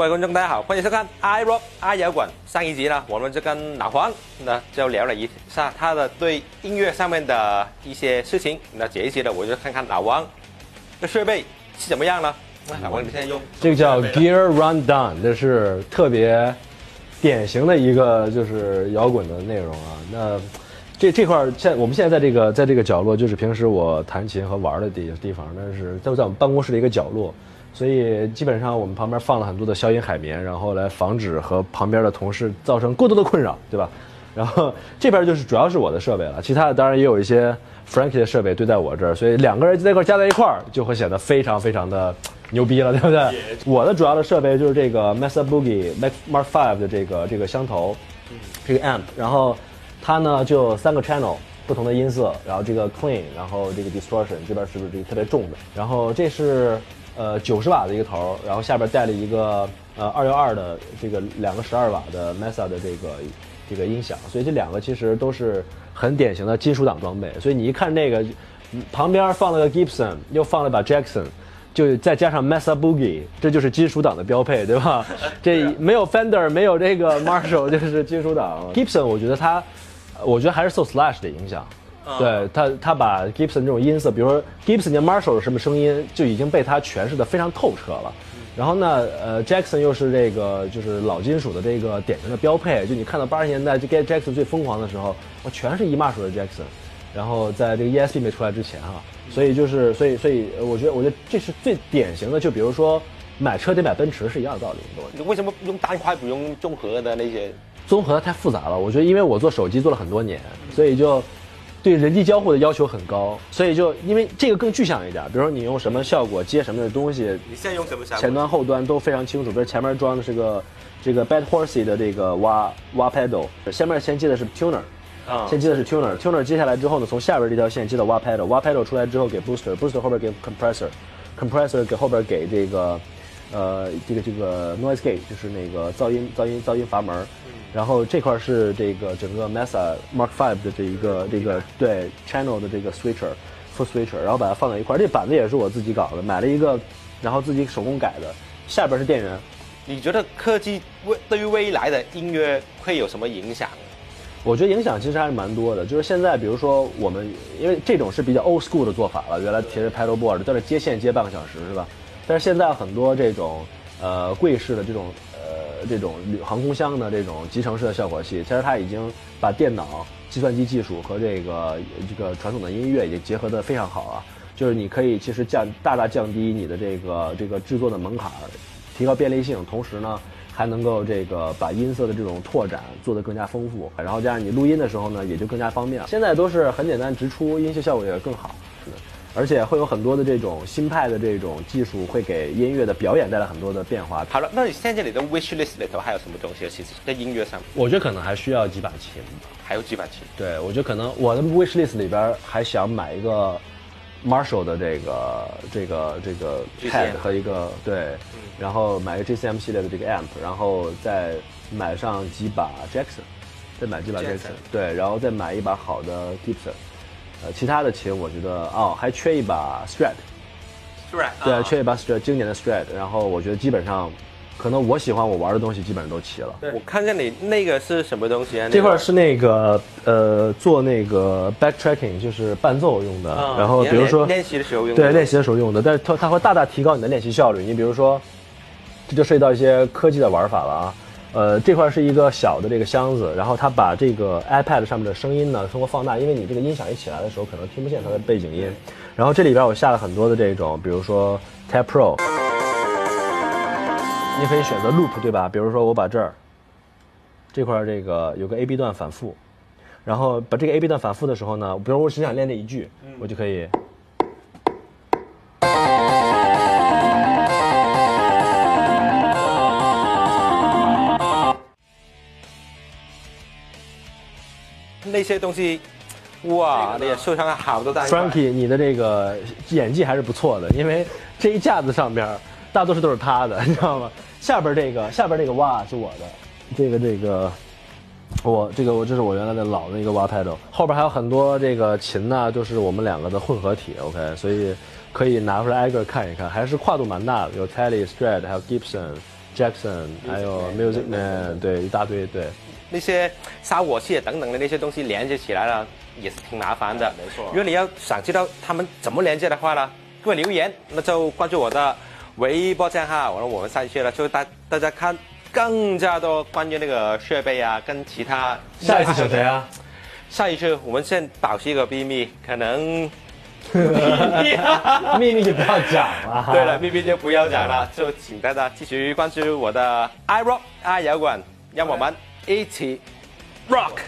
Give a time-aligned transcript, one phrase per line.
[0.00, 2.26] 各位观众，大家好，欢迎收看 i rock i 摇滚。
[2.46, 4.10] 上一集呢，我们就跟老黄
[4.46, 8.58] 呢就聊了一下他的对音乐上面的一些事情。
[8.72, 10.26] 那这一集呢，我就看看老王
[11.02, 11.44] 的设备
[11.78, 12.34] 是怎么样呢？
[12.82, 16.54] 老王，你现在用这个叫 Gear Rundown，这是特别
[17.20, 19.98] 典型的一个就是摇滚的内容啊。
[20.10, 20.40] 那
[20.96, 27.34] 这这块现我们现在在这个在这个角落，就是平时我弹琴和玩的地地方，那是都在我们办公室的一个角落。
[27.72, 33.88] 所以基本上我们旁边放了很多的消音海绵，然后来防止和旁边的同事造成过多的困扰，对吧？
[34.34, 37.56] 然后这边就是主要是我的设备了，其他的当然也有一些
[37.88, 42.14] Frankie 的设备堆在我这儿，所以两个人在一块加在一块儿就会显得非常非常的
[42.50, 43.28] 牛逼了，对不对？
[43.66, 45.92] 我的主要的设备就是这个 Mesa Boogie
[46.30, 47.96] Mark Five 的这个这个箱头，
[48.64, 49.56] 这个 amp，然后
[50.00, 51.34] 它呢就三个 channel
[51.66, 55.56] 不同的音色，然后这个 clean，然后这个 distortion 这边是不是这个特别重的？
[55.74, 56.78] 然后这是。
[57.20, 59.68] 呃，九十瓦的一个头，然后下边带了一个
[59.98, 63.08] 呃二幺二的这个两个十二瓦的 Mesa 的这个
[63.68, 65.62] 这个音响，所以这两个其实都是
[65.92, 67.30] 很典型的金属党装备。
[67.38, 68.24] 所以你一看那个，
[68.90, 71.24] 旁边放了个 Gibson，又放了把 Jackson，
[71.74, 75.04] 就再加上 Mesa Boogie，这就是金属党的标配，对吧？
[75.42, 78.72] 这没有 Fender，没有这个 Marshall，就是金属党。
[78.72, 79.62] Gibson，我觉得它，
[80.24, 81.66] 我觉得还是受 Slash 的影响。
[82.18, 88.12] 对他，他把 Gibson 这种音色，比如说 Gibson 的 Marshall 是什么声音，就已经被他诠释的非常透彻了。
[88.56, 92.84] 然后呢，呃，Jackson 又是这个就是老金属的这个典型的标配。
[92.86, 96.64] 就你看到八十年代就 Get Jackson 最疯狂的时候，我全是一码手的 Jackson。
[97.14, 102.40] 然后在这个 ESP 没出来之前哈，所以就是，所以所以我觉得，我觉得这是最典型的。
[102.40, 103.00] 就比如说
[103.38, 104.78] 买车得买奔驰是一样的道理，
[105.12, 107.52] 你为什么用单块不用综合的那些？
[107.86, 108.78] 综合太复杂了。
[108.78, 110.40] 我觉得因为我做手机做了很多年，
[110.74, 111.22] 所以就。
[111.82, 118.20] 对人机交互的要求很高，所以就因为这个更具象一点，比如说你用什么效果接什么的东西，你现在用什么效果？
[118.20, 119.50] 前端后端都非常清楚。
[119.50, 120.62] 比如前面装的是个
[121.02, 124.80] 这个 Bad Horsey 的这个挖挖 pedal，下面先接的是 tuner，
[125.26, 133.00] 啊，先接的是 tuner，tuner 接下来之后呢，从下边这条线接到挖 pedal，挖 pedal 出来之后给 booster，booster 后边给 compressor，compressor 给后边给这个
[133.52, 137.26] 呃这个这个 noise gate，就是那个噪音噪音噪音阀门。
[137.72, 146.76] 然后这块是这个整个 Mesa Mark Five 的这一个这个对 channel 的这个 switcher，full switcher，然后把它放在一块这板子也是我自己搞的，买了一个，
[147.22, 148.34] 然后自己手工改的。
[148.66, 149.38] 下边是电源。
[149.86, 153.68] 你觉得科技未对于未来的音乐会有什么影响？
[154.42, 155.86] 我觉得影响其实还是蛮多的。
[155.86, 161.86] 就是现在，比如说我们，因为这种是比较 old school 的做法了，原来提着 pedal board 在这接线接半个小时是吧？
[162.26, 163.64] 但是现在很多这种
[164.02, 165.06] 呃柜式的这种。
[165.88, 174.24] 这种旅航空箱的这种集成式的效果器，其实它已经把电脑、计算机技术和这个这个传统的音乐已经结合的非常好啊。
[174.56, 178.30] 就是你可以其实降大大降低你的这个这个制作的门槛，
[178.98, 180.20] 提高便利性，同时呢
[180.52, 186.06] 还能够这个把音色的这种拓展做得更加丰富，然后加上你录音的时候呢也就更加方便。
[186.06, 188.54] 现在都是很简单直出，音效效果也更好。
[189.34, 194.26] 而且会有很多的这种新派的这种技术，会给音乐的表演带来很多的变化。
[194.28, 196.68] 好了，那你现在你的 wish list 里头还有什么东西？
[196.68, 199.48] 其实，在音乐上，我觉得可能还需要几把琴吧。
[199.64, 200.22] 还有几把琴？
[200.36, 203.56] 对，我觉得可能我的 wish list 里边还想买一个
[204.26, 208.16] Marshall 的这个这个这个 pad 和一个对，
[208.58, 211.34] 然后买一个 GCM 系列的这个 amp，然后再
[211.70, 213.22] 买上几把 Jackson，
[213.80, 216.74] 再买几把 Jackson，对，然后再买一把好的 Gibson。
[217.44, 222.84] 呃，其他的琴我觉得哦，还缺一把 Strat，Strat，对，缺一把 Strat，经典的 Strat。
[222.94, 224.12] 然后我觉得基本上，
[224.58, 226.54] 可能我喜欢我玩的东西基本上都齐了。
[226.74, 228.68] 我看见你那个是什么东西啊？
[228.70, 233.34] 这块是那个呃，做那个 backtracking，就是伴奏用的。
[233.56, 234.94] 然后比如说练习的时候用。
[234.94, 237.62] 对，练习的时候用的，但是它它会大大提高你的练习效率。
[237.62, 238.20] 你比如说，
[239.08, 240.94] 这就涉及到一些科技的玩法了啊。
[241.32, 248.68] 呃，这块是一个小的这个箱子，然后它把这个 iPad 上面的声音呢通过放大，因为你这个音响一起来的时候可能听不见它的背景音。
[249.14, 251.38] 然后这里边我下了很多的这种，比如说
[251.70, 252.16] Tab Pro，
[254.40, 255.48] 你可以选择 Loop 对吧？
[255.48, 256.34] 比如说我把这儿
[257.52, 259.36] 这块这个有个 A B 段反复，
[260.04, 262.90] 然后把这个 A B 段反复的时候呢，比如我只想练这一句，
[263.20, 263.68] 我就可以。
[275.04, 275.80] 那些东西，
[276.44, 278.06] 哇，那也受伤了好多大。
[278.06, 279.36] Frankie，你的这个
[279.70, 281.06] 演技还是不错的，因为
[281.38, 282.28] 这一架子上边
[282.72, 284.10] 大多数都是他的， 你知道吗？
[284.40, 286.26] 下边这个，下边这个哇是我的，
[286.76, 287.50] 这个这个，
[288.42, 294.74] 我这个我这是我原来的老的一个挖 pedal，后边还有很多这个琴呢，就是我们两个的混合体，OK，所以
[295.12, 299.14] 可以拿出来挨个看一看，还是跨度蛮大的，有 Telly、Strad，还有 Gibson、
[299.56, 302.44] Jackson，还有 Music Man，对，一大堆，对。
[302.90, 303.30] 那些
[303.62, 305.86] 烧火器等等的那些东西连接起来了，
[306.20, 307.10] 也是挺麻烦的。
[307.16, 309.90] 没错如果你要想知道他们怎么连接的话呢，
[310.22, 311.96] 各位留言，那就关注我的
[312.36, 315.16] 微博账号，然后我们下一期呢就大大家看
[315.52, 319.66] 更加多关于那个设备啊，跟其他下一次选谁啊？
[320.28, 323.10] 下一次我们先保持一个秘密，可能
[325.18, 326.48] 秘密就不要讲了。
[326.52, 331.42] 对了，秘密就不要讲了，就请大家继续关注我的 iRock 爱摇滚，
[331.74, 332.14] 让我们
[332.46, 333.00] 一起
[333.68, 333.98] rock。